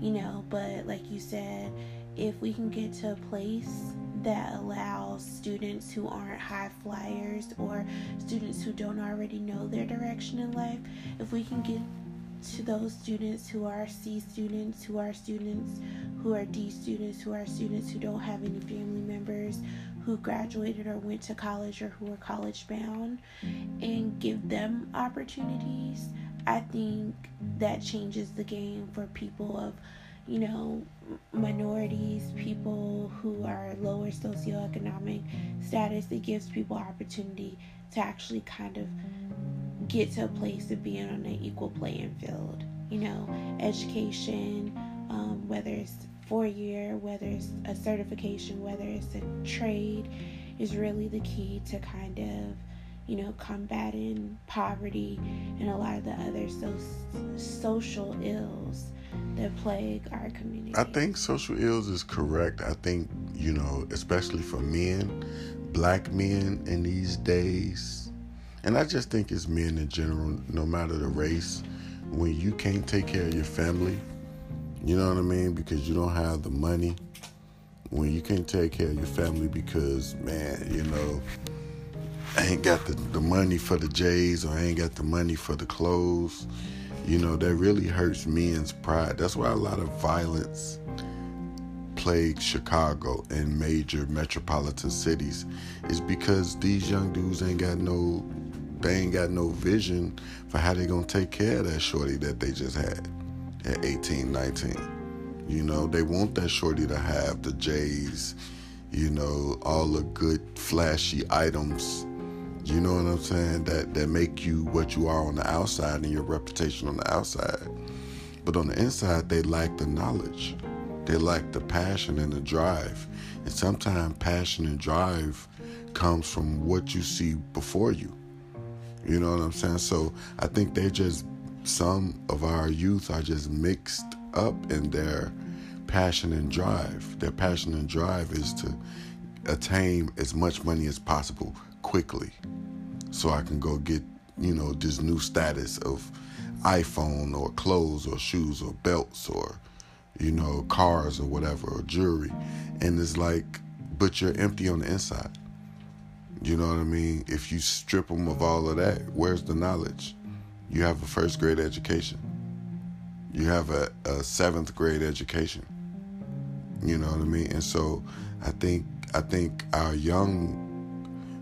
[0.00, 0.44] you know.
[0.48, 1.72] But like you said,
[2.16, 7.86] if we can get to a place that allows students who aren't high flyers or
[8.18, 10.80] students who don't already know their direction in life,
[11.20, 11.80] if we can get
[12.54, 15.80] to those students who are C students, who are students
[16.22, 19.60] who are D students, who are students who don't have any family members
[20.04, 26.08] who graduated or went to college or who are college bound, and give them opportunities,
[26.46, 27.14] I think
[27.58, 29.74] that changes the game for people of
[30.28, 30.82] you know,
[31.32, 35.22] minorities, people who are lower socioeconomic
[35.64, 36.06] status.
[36.10, 37.58] It gives people opportunity
[37.92, 42.62] to actually kind of get to a place of being on an equal playing field.
[42.90, 44.72] You know, education,
[45.08, 45.94] um, whether it's
[46.26, 50.10] four year, whether it's a certification, whether it's a trade,
[50.58, 52.56] is really the key to kind of
[53.08, 55.18] you know, combating poverty
[55.58, 58.92] and a lot of the other so- social ills
[59.34, 60.74] that plague our community.
[60.76, 62.60] I think social ills is correct.
[62.60, 65.24] I think, you know, especially for men,
[65.72, 68.12] black men in these days,
[68.62, 71.62] and I just think it's men in general, no matter the race,
[72.10, 73.98] when you can't take care of your family,
[74.84, 75.52] you know what I mean?
[75.52, 76.96] Because you don't have the money.
[77.90, 81.22] When you can't take care of your family because, man, you know,
[82.38, 85.34] I ain't got the, the money for the J's or I ain't got the money
[85.34, 86.46] for the clothes
[87.04, 89.18] You know, that really hurts men's pride.
[89.18, 90.78] That's why a lot of violence
[91.96, 95.46] plagues Chicago and major metropolitan cities
[95.88, 98.24] is because these young dudes ain't got no
[98.80, 100.16] they ain't got no vision
[100.48, 103.08] for how they gonna take care of that shorty that they just had
[103.64, 105.44] at 18, 19.
[105.48, 108.36] You know, they want that shorty to have the J's,
[108.92, 112.06] you know, all the good flashy items.
[112.68, 113.64] You know what I'm saying?
[113.64, 117.10] That that make you what you are on the outside and your reputation on the
[117.10, 117.66] outside.
[118.44, 120.54] But on the inside, they lack the knowledge.
[121.06, 123.06] They lack the passion and the drive.
[123.44, 125.48] And sometimes passion and drive
[125.94, 128.12] comes from what you see before you.
[129.06, 129.78] You know what I'm saying?
[129.78, 131.24] So I think they just
[131.64, 135.32] some of our youth are just mixed up in their
[135.86, 137.18] passion and drive.
[137.18, 138.76] Their passion and drive is to
[139.46, 142.30] attain as much money as possible quickly
[143.10, 144.02] so I can go get,
[144.36, 146.10] you know, this new status of
[146.62, 149.58] iPhone or clothes or shoes or belts or,
[150.18, 152.32] you know, cars or whatever or jewelry.
[152.80, 153.60] And it's like,
[153.98, 155.30] but you're empty on the inside.
[156.42, 157.24] You know what I mean?
[157.26, 160.14] If you strip them of all of that, where's the knowledge?
[160.70, 162.18] You have a first grade education.
[163.32, 165.64] You have a, a seventh grade education.
[166.82, 167.50] You know what I mean?
[167.50, 168.04] And so
[168.44, 170.67] I think I think our young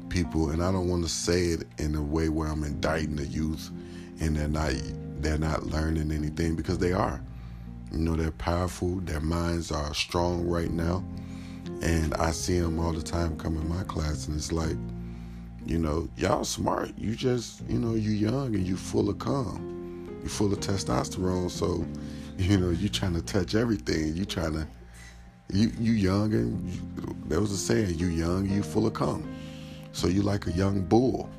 [0.09, 3.27] people, and I don't want to say it in a way where I'm indicting the
[3.27, 3.71] youth
[4.21, 4.73] and they're not
[5.21, 7.23] they're not learning anything because they are.
[7.93, 11.05] You know, they're powerful, their minds are strong right now.
[11.83, 14.77] And I see them all the time come in my class, and it's like,
[15.65, 16.93] you know, y'all smart.
[16.97, 20.19] You just, you know, you young and you full of calm.
[20.23, 21.85] You full of testosterone, so
[22.39, 24.17] you know you trying to touch everything.
[24.17, 24.67] You trying to,
[25.53, 29.29] you you young and you, there was a saying, you young, you full of calm.
[29.97, 31.31] So you like a young bull.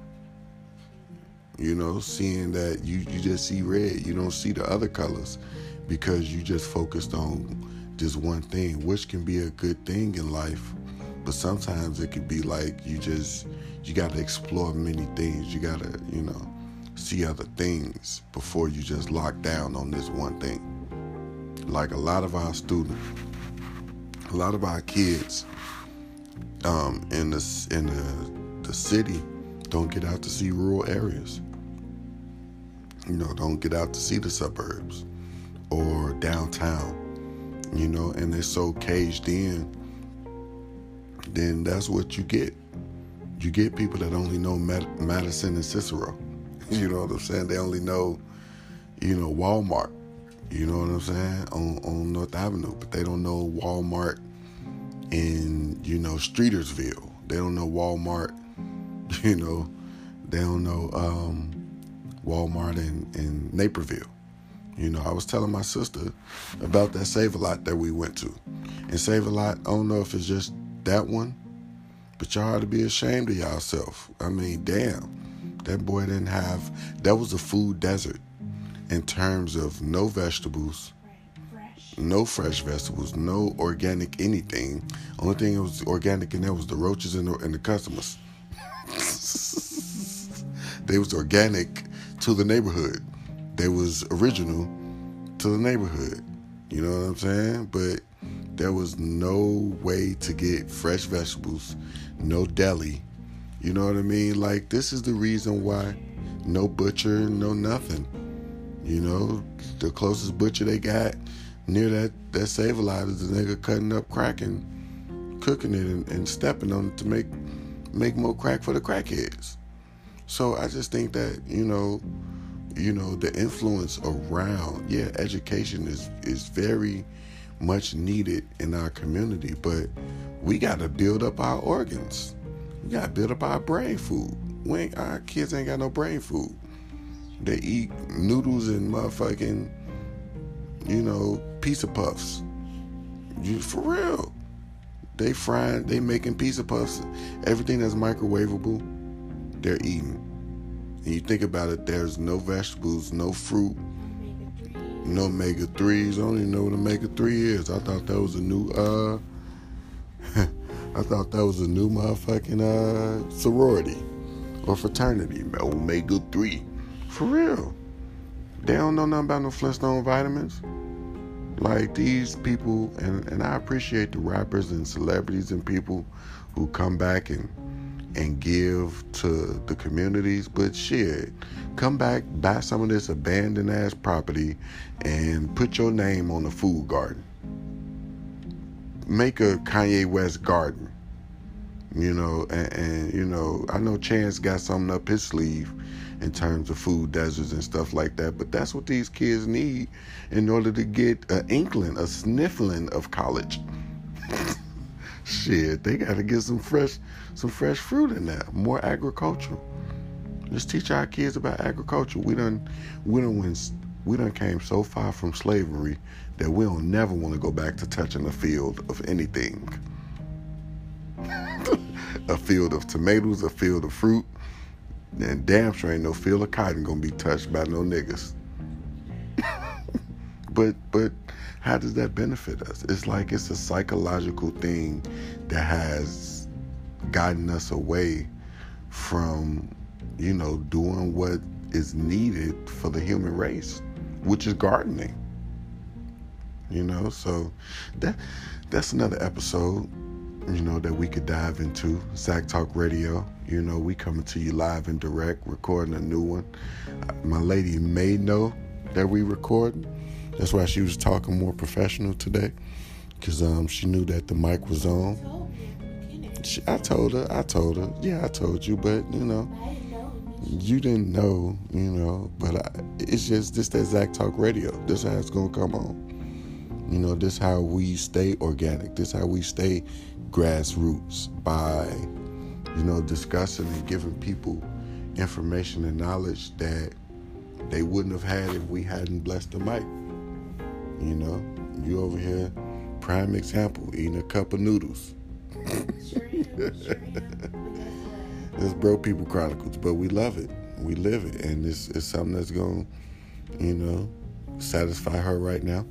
[1.59, 5.37] You know, seeing that you you just see red, you don't see the other colors
[5.87, 10.31] because you just focused on just one thing, which can be a good thing in
[10.31, 10.73] life.
[11.23, 13.45] But sometimes it could be like you just
[13.83, 15.53] you got to explore many things.
[15.53, 16.53] You got to, you know,
[16.95, 20.59] see other things before you just lock down on this one thing.
[21.67, 22.99] Like a lot of our students,
[24.31, 25.45] a lot of our kids
[26.65, 28.36] um, in the in the,
[28.67, 29.21] the city
[29.69, 31.41] don't get out to see rural areas.
[33.07, 35.05] You know, don't get out to see the suburbs
[35.69, 36.93] or downtown.
[37.73, 39.71] You know, and they're so caged in.
[41.29, 42.53] Then that's what you get
[43.39, 46.17] you get people that only know Madison and Cicero.
[46.69, 47.47] You know what I'm saying?
[47.47, 48.19] They only know,
[48.99, 49.89] you know, Walmart.
[50.51, 51.47] You know what I'm saying?
[51.53, 54.19] On on North Avenue, but they don't know Walmart
[55.11, 57.09] in you know Streeterville.
[57.27, 58.37] They don't know Walmart.
[59.23, 59.69] You know,
[60.27, 61.51] they don't know um,
[62.25, 64.07] Walmart in in Naperville.
[64.77, 66.11] You know, I was telling my sister
[66.61, 68.33] about that Save a Lot that we went to,
[68.89, 69.59] and Save a Lot.
[69.59, 71.35] I don't know if it's just that one
[72.17, 74.09] but y'all ought to be ashamed of yourself.
[74.19, 75.15] I mean, damn.
[75.65, 78.19] That boy didn't have, that was a food desert
[78.89, 80.93] in terms of no vegetables,
[81.97, 84.81] no fresh vegetables, no organic anything.
[85.19, 88.17] Only thing that was organic in there was the roaches and the, and the customers.
[90.87, 91.83] They was organic
[92.21, 93.05] to the neighborhood.
[93.55, 94.67] They was original
[95.39, 96.23] to the neighborhood.
[96.69, 97.65] You know what I'm saying?
[97.65, 98.01] But
[98.55, 101.75] there was no way to get fresh vegetables,
[102.19, 103.01] no deli.
[103.61, 104.39] You know what I mean?
[104.39, 105.95] Like this is the reason why
[106.45, 108.07] no butcher, no nothing.
[108.83, 109.43] You know,
[109.79, 111.15] the closest butcher they got
[111.67, 115.81] near that that save a lot is the nigga cutting up crack and cooking it
[115.81, 117.27] and, and stepping on it to make
[117.93, 119.56] make more crack for the crackheads.
[120.27, 122.01] So I just think that you know,
[122.75, 127.05] you know, the influence around yeah, education is is very
[127.59, 129.87] much needed in our community, but
[130.41, 132.35] we got to build up our organs.
[132.83, 134.37] We got to build up our brain food.
[134.65, 136.55] We our kids ain't got no brain food.
[137.41, 139.69] They eat noodles and motherfucking,
[140.87, 142.43] you know, pizza puffs.
[143.41, 144.33] You, for real.
[145.17, 147.01] They frying, they making pizza puffs.
[147.45, 148.81] Everything that's microwavable,
[149.61, 150.23] they're eating.
[151.05, 153.77] And you think about it, there's no vegetables, no fruit,
[155.05, 156.17] no omega threes.
[156.19, 157.69] I don't even know what omega three is.
[157.69, 159.17] I thought that was a new uh
[160.95, 163.97] I thought that was a new motherfucking uh sorority
[164.65, 165.43] or fraternity.
[165.59, 166.63] Omega three.
[167.09, 167.73] For real.
[168.63, 170.61] They don't know nothing about no Flintstone vitamins.
[171.59, 176.05] Like these people and, and I appreciate the rappers and celebrities and people
[176.53, 177.49] who come back and
[178.15, 180.47] and give to the communities.
[180.47, 181.31] But shit,
[181.75, 184.57] come back, buy some of this abandoned ass property,
[185.01, 187.23] and put your name on the food garden.
[189.07, 190.91] Make a Kanye West garden.
[191.95, 195.73] You know, and, and you know, I know Chance got something up his sleeve
[196.21, 198.37] in terms of food deserts and stuff like that.
[198.37, 199.87] But that's what these kids need
[200.31, 203.59] in order to get an inkling, a sniffling of college.
[205.23, 206.99] Shit, they got to get some fresh,
[207.37, 208.41] some fresh fruit in there.
[208.51, 209.63] More agricultural.
[210.49, 212.17] Let's teach our kids about agriculture.
[212.17, 212.67] We done,
[213.05, 213.71] we done went,
[214.05, 215.97] we done came so far from slavery
[216.37, 219.69] that we don't never want to go back to touching a field of anything.
[222.27, 224.25] a field of tomatoes, a field of fruit,
[225.19, 228.33] and damn sure ain't no field of cotton gonna be touched by no niggas.
[230.51, 231.11] but but
[231.59, 232.83] how does that benefit us?
[232.85, 235.03] It's like it's a psychological thing
[235.49, 236.36] that has
[237.11, 238.27] gotten us away
[238.89, 239.69] from,
[240.17, 241.39] you know, doing what
[241.71, 243.81] is needed for the human race,
[244.23, 245.15] which is gardening.
[246.69, 247.51] You know, so
[247.99, 248.15] that
[248.69, 249.89] that's another episode
[250.53, 252.01] you know, that we could dive into.
[252.15, 256.21] Zach Talk Radio, you know, we coming to you live and direct, recording a new
[256.21, 256.45] one.
[257.23, 258.53] My lady may know
[258.93, 259.85] that we recording.
[260.37, 262.53] That's why she was talking more professional today,
[263.19, 265.36] because um, she knew that the mic was on.
[266.47, 269.49] She, I told her, I told her, yeah, I told you, but you know,
[270.45, 274.71] you didn't know, you know, but I, it's just this that Zach Talk Radio.
[274.85, 276.87] This how it's gonna come on.
[276.89, 278.95] You know, this how we stay organic.
[278.95, 279.83] This how we stay
[280.29, 281.85] grassroots by,
[282.77, 284.63] you know, discussing and giving people
[285.17, 286.93] information and knowledge that
[287.69, 289.83] they wouldn't have had if we hadn't blessed the mic.
[291.01, 291.43] You know,
[291.83, 292.53] you over here,
[293.01, 295.13] prime example, eating a cup of noodles.
[296.09, 296.26] Sure
[298.59, 300.49] It's Bro People Chronicles, but we love it.
[300.79, 301.45] We live it.
[301.45, 302.87] And it's, it's something that's going
[303.51, 304.09] to, you know,
[304.57, 305.85] satisfy her right now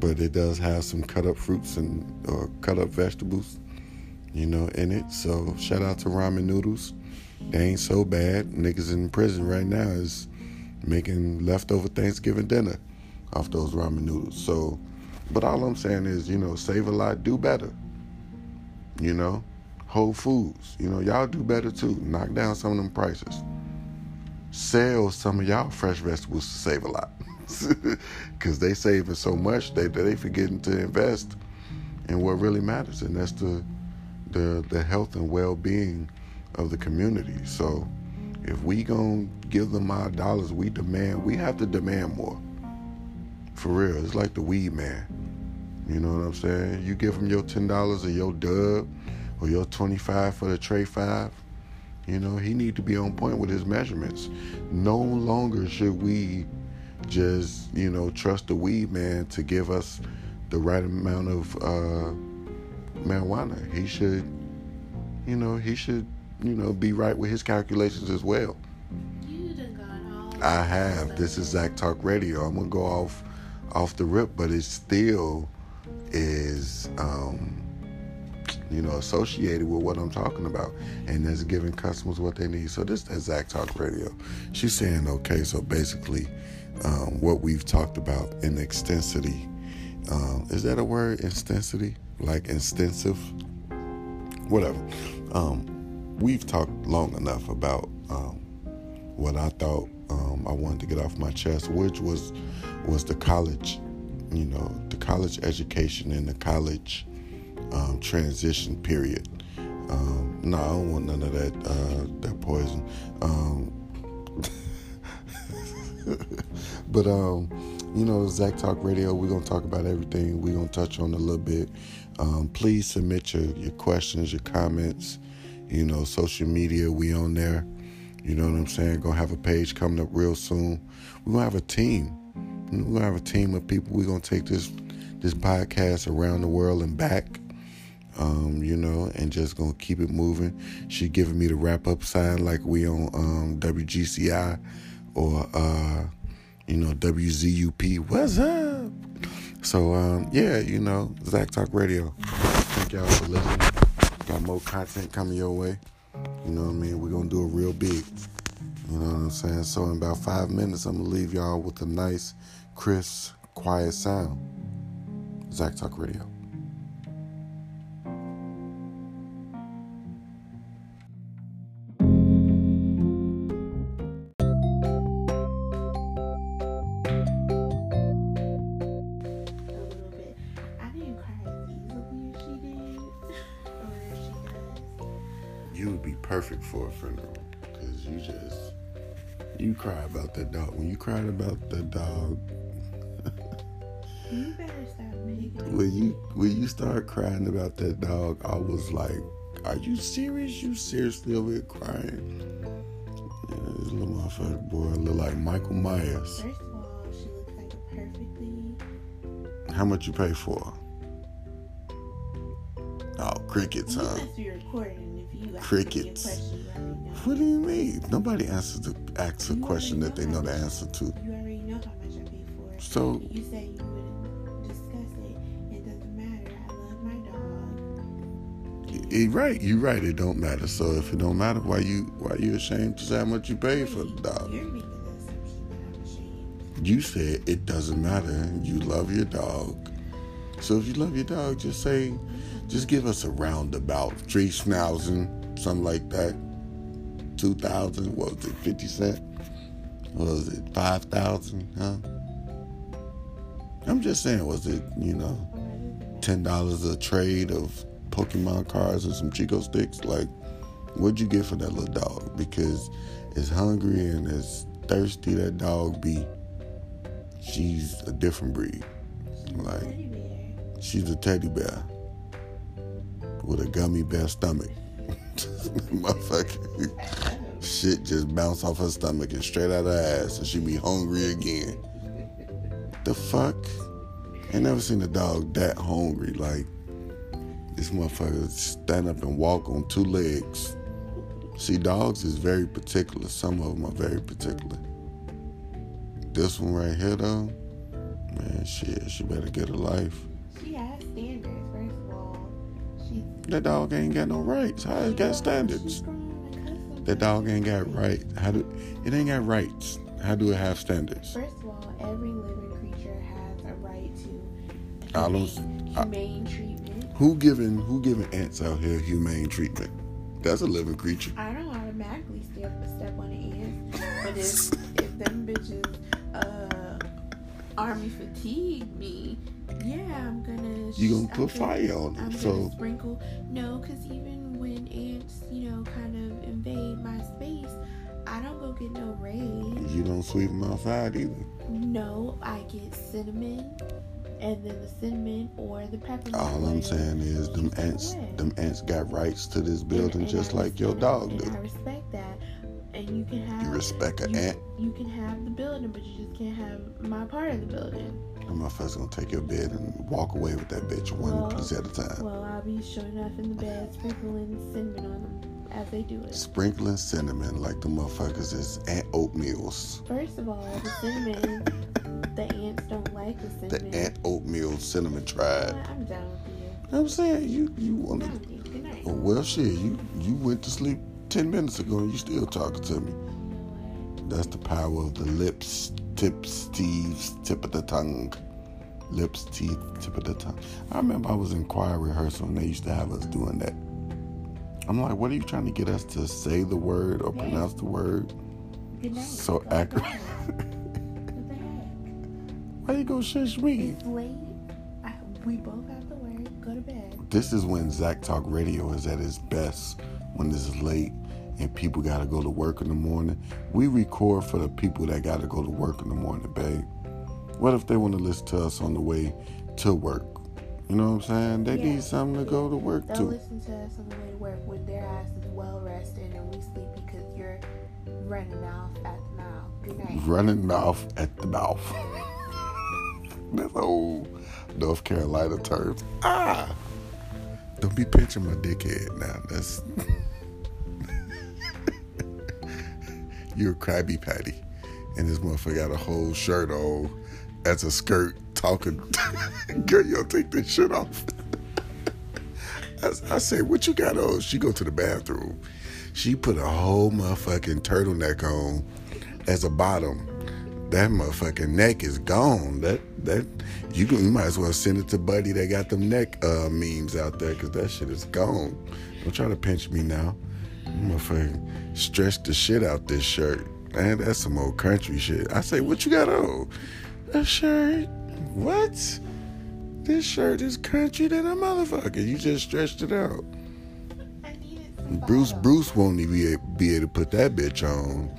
[0.00, 3.58] but it does have some cut up fruits and or cut up vegetables,
[4.32, 5.10] you know, in it.
[5.10, 6.94] So shout out to ramen noodles.
[7.50, 8.50] They ain't so bad.
[8.50, 10.28] Niggas in prison right now is
[10.86, 12.78] making leftover Thanksgiving dinner
[13.32, 14.36] off those ramen noodles.
[14.36, 14.78] So,
[15.30, 17.72] but all I'm saying is, you know, Save A Lot, do better.
[19.00, 19.42] You know,
[19.94, 21.96] Whole Foods, you know, y'all do better too.
[22.02, 23.44] Knock down some of them prices.
[24.50, 27.10] Sell some of y'all fresh vegetables to Save A Lot
[28.32, 31.36] because they saving so much they they forgetting to invest
[32.08, 33.62] in what really matters, and that's the
[34.32, 36.10] the the health and well being
[36.56, 37.44] of the community.
[37.44, 37.86] So
[38.42, 42.42] if we gonna give them our dollars, we demand we have to demand more.
[43.54, 45.06] For real, it's like the weed man.
[45.88, 46.84] You know what I'm saying?
[46.84, 48.88] You give them your ten dollars or your dub
[49.44, 51.30] or your twenty five for the tray five.
[52.06, 54.30] You know he need to be on point with his measurements.
[54.70, 56.46] No longer should we
[57.06, 60.00] just you know trust the weed man to give us
[60.50, 62.14] the right amount of uh,
[63.04, 63.72] marijuana.
[63.72, 64.24] He should,
[65.26, 66.06] you know, he should,
[66.42, 68.56] you know, be right with his calculations as well.
[70.40, 71.16] I have.
[71.16, 72.42] This is Zach Talk Radio.
[72.42, 73.22] I'm gonna go off
[73.72, 75.48] off the rip, but it still
[76.12, 77.53] is, um,
[78.70, 80.72] you know, associated with what I'm talking about,
[81.06, 82.70] and that's giving customers what they need.
[82.70, 84.14] So this is Zach Talk Radio.
[84.52, 85.44] She's saying okay.
[85.44, 86.26] So basically,
[86.84, 89.48] um, what we've talked about in extensity.
[90.10, 91.20] Um, is that a word?
[91.20, 91.96] Extensity?
[92.18, 93.18] Like extensive?
[94.50, 94.80] Whatever.
[95.32, 98.40] Um, we've talked long enough about um,
[99.16, 102.32] what I thought um, I wanted to get off my chest, which was
[102.86, 103.80] was the college,
[104.30, 107.06] you know, the college education and the college
[107.74, 109.28] um, transition period.
[110.42, 112.86] no, I don't want none of that uh, that poison.
[116.88, 117.48] but um,
[117.94, 120.40] you know, Zach Talk Radio, we're gonna talk about everything.
[120.40, 121.70] We're gonna touch on a little bit.
[122.18, 125.18] Um, please submit your, your questions, your comments.
[125.68, 127.66] You know, social media, we on there.
[128.22, 129.00] You know what I'm saying?
[129.00, 130.80] Gonna have a page coming up real soon.
[131.24, 132.16] We're gonna have a team.
[132.70, 133.96] We're gonna have a team of people.
[133.96, 134.72] We're gonna take this
[135.18, 137.40] this podcast around the world and back.
[138.16, 140.60] Um, you know, and just gonna keep it moving.
[140.88, 144.60] She giving me the wrap up sign like we on um, WGCI
[145.14, 146.04] or uh,
[146.66, 147.98] you know WZUP.
[148.08, 148.92] What's up?
[149.62, 152.14] So um, yeah, you know Zach Talk Radio.
[152.20, 153.58] Thank y'all for listening.
[154.26, 155.78] Got more content coming your way.
[156.46, 157.00] You know what I mean?
[157.00, 158.04] We're gonna do it real big.
[158.90, 159.64] You know what I'm saying?
[159.64, 162.34] So in about five minutes, I'm gonna leave y'all with a nice,
[162.74, 164.38] crisp, quiet sound.
[165.52, 166.33] Zach Talk Radio.
[186.64, 188.72] For a funeral because you just
[189.58, 190.74] you cry about that dog.
[190.74, 192.38] When you cried about that dog,
[194.30, 198.90] You better stop making when you when you start crying about that dog, I was
[198.92, 199.16] like,
[199.64, 200.62] "Are you serious?
[200.62, 202.42] You seriously over here crying?"
[203.50, 206.40] Yeah, this little motherfucker boy look like Michael Myers.
[206.40, 209.74] First of all, she looks like a perfectly.
[209.74, 210.72] How much you pay for?
[213.18, 214.16] Oh, crickets, You huh?
[214.16, 215.13] must be recording you
[215.60, 216.26] Crickets.
[216.26, 217.10] Me a question you already know.
[217.24, 218.04] What do you mean?
[218.10, 221.04] Nobody answers the asks a question that they know the answer to.
[221.04, 222.24] You already know how much I
[222.56, 222.80] for.
[222.80, 225.74] So You say you wouldn't discuss it.
[225.74, 226.52] It doesn't matter.
[226.68, 227.74] I love my dog.
[229.34, 230.02] right, you right.
[230.04, 230.66] It don't matter.
[230.66, 233.56] So if it don't matter, why you why you ashamed to say how much you
[233.56, 234.52] paid for the dog?
[234.52, 236.86] You're making the assumption that I'm ashamed.
[236.86, 238.50] You said it doesn't matter.
[238.62, 239.90] You love your dog.
[240.60, 242.14] So if you love your dog, just say,
[242.68, 246.34] just give us a roundabout three thousand, something like that.
[247.36, 248.14] Two thousand.
[248.16, 248.54] What was it?
[248.56, 249.20] Fifty cent.
[250.12, 250.68] What was it?
[250.74, 251.68] Five thousand?
[251.78, 251.96] Huh?
[253.86, 254.46] I'm just saying.
[254.46, 256.20] Was it you know Or it doesn't matter.
[256.20, 260.04] ten dollars a trade of Pokemon cards and some Chick-O-Sticks?
[260.04, 260.28] Like,
[260.96, 262.36] what'd you get for that little dog?
[262.36, 262.88] Because
[263.36, 266.24] as hungry and as thirsty that dog be,
[267.42, 268.84] she's a different breed.
[269.54, 269.96] Like,
[270.80, 271.82] she's a teddy bear
[273.42, 274.70] with a gummy bear stomach.
[275.94, 280.76] Motherfucker, shit just bounce off her stomach and straight out her ass, and she be
[280.76, 281.82] hungry again.
[283.04, 283.56] The fuck?
[284.52, 286.32] I never seen a dog that hungry.
[286.32, 286.66] Like
[287.76, 290.76] this motherfucker stand up and walk on two legs.
[291.56, 293.28] See, dogs is very particular.
[293.28, 294.78] Some of them are very particular.
[296.32, 297.48] This one right here, though,
[297.92, 300.18] man, shit, she better get a life.
[303.48, 304.84] That dog ain't got no rights.
[304.84, 306.02] How it got standards?
[307.04, 308.24] That dog ain't got rights.
[308.38, 308.66] How do
[309.04, 309.98] it ain't got rights?
[310.22, 311.34] How do it have standards?
[311.34, 317.04] First of all, every living creature has a right to I humane, I- humane treatment.
[317.16, 319.90] Who giving who giving ants out here humane treatment?
[320.42, 321.32] That's a living creature.
[321.36, 324.72] I don't automatically step step on the ants, but if
[325.04, 325.96] if them bitches
[326.34, 326.98] uh
[327.76, 329.36] army fatigue me,
[329.84, 330.90] yeah, I'm gonna.
[330.96, 332.24] You gonna I'm put fire on I'm them.
[332.30, 333.20] gonna So sprinkle.
[333.48, 337.70] No, because even when ants, you know, kind of invade my space,
[338.26, 339.90] I don't go get no raid.
[339.90, 341.34] you don't sweep them outside either.
[341.68, 343.76] No, I get cinnamon,
[344.40, 346.34] and then the cinnamon or the peppermint.
[346.36, 350.54] All I'm saying is them ants them ants got rights to this building and just
[350.54, 351.50] I like your dog and do.
[351.50, 352.38] I respect that,
[352.94, 354.58] and you can have You respect an you, ant?
[354.78, 358.20] you can have the building, but you just can't have my part of the building.
[358.46, 361.72] Them motherfuckers gonna take your bed and walk away with that bitch one Well- piece
[361.72, 362.22] at a time.
[362.24, 366.20] Well, I'll be sure enough in the bed sprinkling cinnamon on them as they do
[366.20, 366.34] it.
[366.34, 370.06] Sprinkling cinnamon like the motherfuckers is ant oatmeals.
[370.06, 371.64] First of all, the cinnamon,
[372.36, 373.90] the ants don't like the cinnamon.
[373.90, 375.72] The ant oatmeal cinnamon tribe.
[375.72, 376.98] But I'm done with you.
[376.98, 378.58] I'm saying you you wanna done with you.
[378.58, 379.02] Good night.
[379.06, 380.98] Oh, well, shit, you you went to sleep
[381.34, 383.10] ten minutes ago and you still talking to me.
[383.10, 384.30] You know what?
[384.30, 388.32] That's the power of the lips, tips, teeth, tip of the tongue.
[389.10, 390.60] Lips, teeth, tip of the tongue.
[390.92, 393.72] I remember I was in choir rehearsal and they used to have us doing that.
[394.88, 397.74] I'm like, what are you trying to get us to say the word or pronounce
[397.74, 398.32] the word?
[399.20, 400.04] So accurate.
[400.04, 400.20] bed.
[401.34, 401.54] What the?
[402.84, 403.96] Why you gonna shush me?
[403.98, 404.36] It's late.
[405.04, 405.14] I,
[405.44, 406.60] we both have to work.
[406.60, 407.18] Go to bed.
[407.28, 410.00] This is when Zach Talk Radio is at its best.
[410.36, 411.12] When this is late
[411.58, 413.40] and people gotta go to work in the morning.
[413.72, 416.84] We record for the people that gotta go to work in the morning, babe.
[417.58, 419.34] What if they want to listen to us on the way
[419.76, 420.24] to work?
[420.88, 421.64] You know what I'm saying?
[421.64, 421.94] They Yeah.
[421.94, 423.22] need something to go to work They'll to.
[423.24, 426.54] listen to us on the way to work with their ass is well rested and
[426.54, 427.58] we sleep because you're
[428.26, 429.70] running off at the mouth.
[429.82, 430.20] Good night.
[430.26, 431.80] Running mouth at the mouth.
[433.54, 434.28] That's old
[434.76, 436.02] North Carolina terms.
[436.22, 436.74] Ah!
[437.80, 439.40] Don't be pinching my dickhead now.
[439.48, 439.80] That's.
[443.56, 444.54] You're a Krabby Patty.
[445.16, 447.10] And this motherfucker got a whole shirt on
[447.64, 448.96] as a skirt talking.
[449.86, 451.24] Girl, you don't take this shit off.
[453.02, 454.40] I, I say, what you got on?
[454.40, 455.60] She go to the bathroom.
[456.14, 458.84] She put a whole motherfucking turtleneck on
[459.46, 460.30] as a bottom.
[460.90, 462.80] That motherfucking neck is gone.
[462.80, 463.46] That that
[463.92, 467.16] you you might as well send it to Buddy that got them neck uh, memes
[467.16, 468.78] out there because that shit is gone.
[469.22, 470.36] Don't try to pinch me now.
[470.94, 473.66] Motherfucking stretch the shit out this shirt.
[473.94, 475.52] Man, that's some old country shit.
[475.52, 476.68] I say, what you got on?
[477.28, 478.08] That shirt?
[478.54, 479.20] What?
[480.02, 482.24] This shirt is country than a motherfucker.
[482.26, 483.44] You just stretched it out.
[485.26, 488.30] Bruce Bruce won't even be be able to put that bitch on.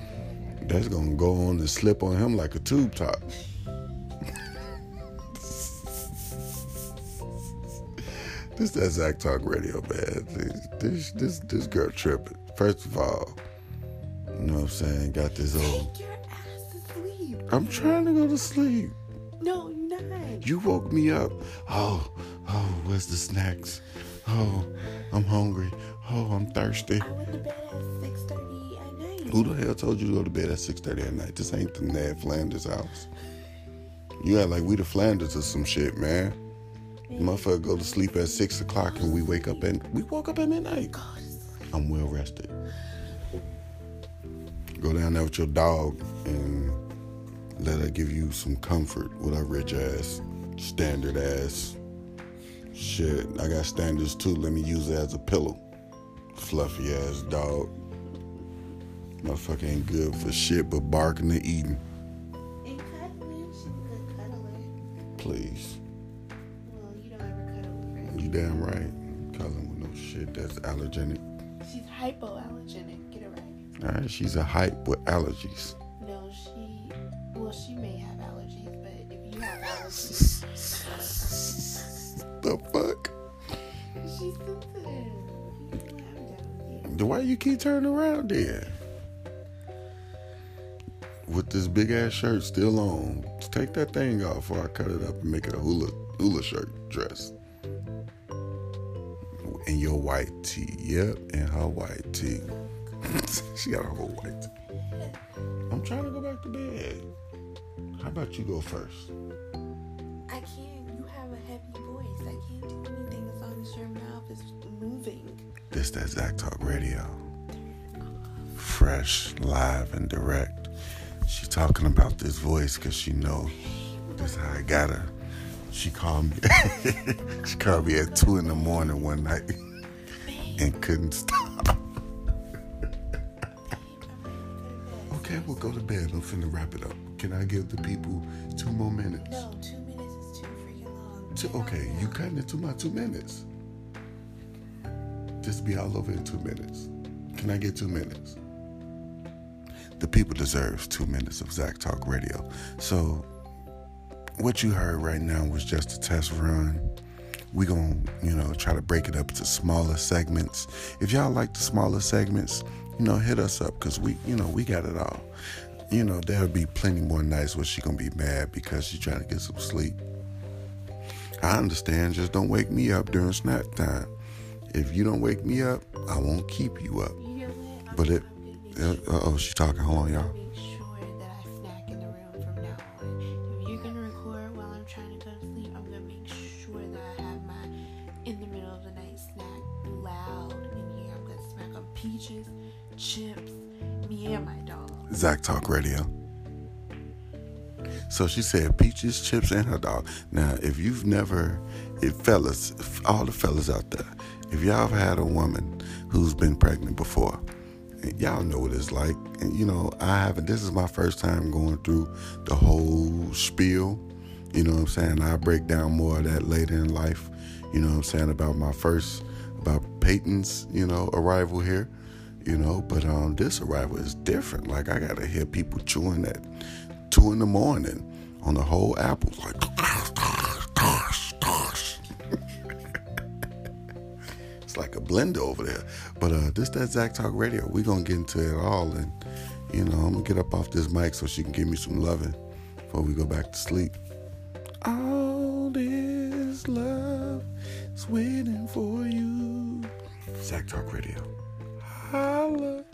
[0.62, 3.22] That's gonna go on and slip on him like a tube top.
[8.56, 10.26] This that Zach Talk Radio, man.
[10.80, 12.38] This this this girl tripping.
[12.56, 13.36] First of all,
[14.40, 15.12] you know what I'm saying?
[15.12, 15.94] Got this old.
[15.94, 17.38] Take your ass to sleep.
[17.52, 18.90] I'm trying to go to sleep.
[19.42, 20.46] No, you're not.
[20.46, 21.32] You woke me up.
[21.68, 22.10] Oh,
[22.48, 23.82] oh, where's the snacks?
[24.28, 24.66] Oh,
[25.12, 25.70] I'm hungry.
[26.10, 27.00] Oh, I'm thirsty.
[27.00, 29.32] I went to bed at six thirty at night.
[29.32, 31.36] Who the hell told you to go to bed at 6.30 at night?
[31.36, 33.08] This ain't the Ned Flanders house.
[34.24, 36.32] You act like we the Flanders or some shit, man.
[37.10, 40.38] Motherfucker go to sleep at 6 o'clock and we wake up and we woke up
[40.38, 40.94] at midnight.
[41.72, 42.50] I'm well rested.
[44.80, 46.70] Go down there with your dog and
[47.58, 50.20] let her give you some comfort with her rich ass,
[50.56, 51.76] standard ass
[52.74, 53.26] shit.
[53.40, 54.34] I got standards too.
[54.34, 55.58] Let me use it as a pillow.
[56.34, 57.68] Fluffy ass dog.
[59.22, 61.80] Motherfucker ain't good for shit but barking and eating.
[62.66, 65.16] And cuddling, she's a good cuddler.
[65.16, 65.75] Please.
[68.18, 68.90] You damn right.
[69.38, 71.18] Cuddling with no shit that's allergenic.
[71.70, 73.12] She's hypoallergenic.
[73.12, 73.84] Get it right.
[73.84, 75.74] Alright, she's a hype with allergies.
[76.06, 76.90] No, she.
[77.34, 80.42] Well, she may have allergies, but if you have allergies,
[82.42, 83.10] the fuck?
[84.18, 85.06] she's sensitive.
[85.72, 87.06] You can have down with you.
[87.06, 88.66] Why you keep turning around there?
[91.28, 95.02] With this big ass shirt still on, take that thing off before I cut it
[95.02, 95.88] up and make it a hula
[96.18, 97.32] hula shirt dress.
[99.66, 102.40] And your white tee, yep, and her white tee.
[103.56, 104.48] she got a whole white tee.
[105.72, 107.02] I'm trying to go back to bed.
[108.02, 109.10] How about you go first?
[110.30, 110.86] I can't.
[110.96, 112.20] You have a heavy voice.
[112.20, 114.42] I can't do anything as long as your mouth is
[114.80, 115.28] moving.
[115.70, 117.04] This that Zach Talk Radio.
[118.54, 120.68] Fresh, live, and direct.
[121.28, 123.50] She talking about this voice because she know
[124.16, 125.06] that's how I got her.
[125.76, 126.36] She called me.
[127.44, 129.42] she called me at two in the morning one night
[130.58, 131.76] and couldn't stop.
[135.16, 136.12] Okay, we'll go to bed.
[136.14, 136.94] I'm finna wrap it up.
[137.18, 139.30] Can I give the people two more minutes?
[139.30, 141.34] No, two minutes is too freaking long.
[141.36, 143.44] Two, okay, you cutting it to my two minutes.
[145.42, 146.88] Just be all over in two minutes.
[147.36, 148.36] Can I get two minutes?
[149.98, 152.48] The people deserves two minutes of Zach Talk Radio.
[152.78, 153.26] So,
[154.38, 156.80] what you heard right now was just a test run.
[157.52, 160.96] We gonna, you know, try to break it up into smaller segments.
[161.00, 162.62] If y'all like the smaller segments,
[162.98, 165.22] you know, hit us up because we, you know, we got it all.
[165.90, 169.20] You know, there'll be plenty more nights where she gonna be mad because she's trying
[169.20, 169.94] to get some sleep.
[171.42, 172.14] I understand.
[172.14, 174.06] Just don't wake me up during snack time.
[174.74, 177.12] If you don't wake me up, I won't keep you up.
[177.20, 177.88] You know what?
[177.90, 178.22] I'm, But it-
[178.78, 179.80] Uh oh, she's talking.
[179.80, 180.34] Hold on, y'all.
[195.26, 196.06] Zach Talk Radio.
[198.10, 200.06] So she said peaches, chips, and her dog.
[200.30, 201.60] Now, if you've never,
[202.00, 204.06] if fellas, if all the fellas out there,
[204.52, 207.40] if y'all have had a woman who's been pregnant before,
[208.16, 209.16] y'all know what it's like.
[209.40, 210.46] And you know, I haven't.
[210.46, 212.08] This is my first time going through
[212.44, 213.98] the whole spiel.
[214.54, 215.22] You know what I'm saying?
[215.22, 217.30] I break down more of that later in life.
[217.74, 219.24] You know what I'm saying about my first,
[219.58, 221.90] about Peyton's, you know, arrival here.
[222.46, 224.68] You know, but um, this arrival is different.
[224.68, 226.38] Like I gotta hear people chewing at
[227.10, 228.08] two in the morning
[228.42, 229.56] on the whole apples, like
[234.62, 235.82] it's like a blender over there.
[236.20, 237.68] But uh, this that Zach Talk Radio.
[237.68, 239.10] We gonna get into it all, and
[239.74, 241.98] you know I'm gonna get up off this mic so she can give me some
[241.98, 242.36] loving
[242.76, 243.96] before we go back to sleep.
[244.84, 247.42] All this love
[247.92, 249.82] is waiting for you.
[250.44, 251.35] Zach Talk Radio.
[252.12, 252.84] Holla.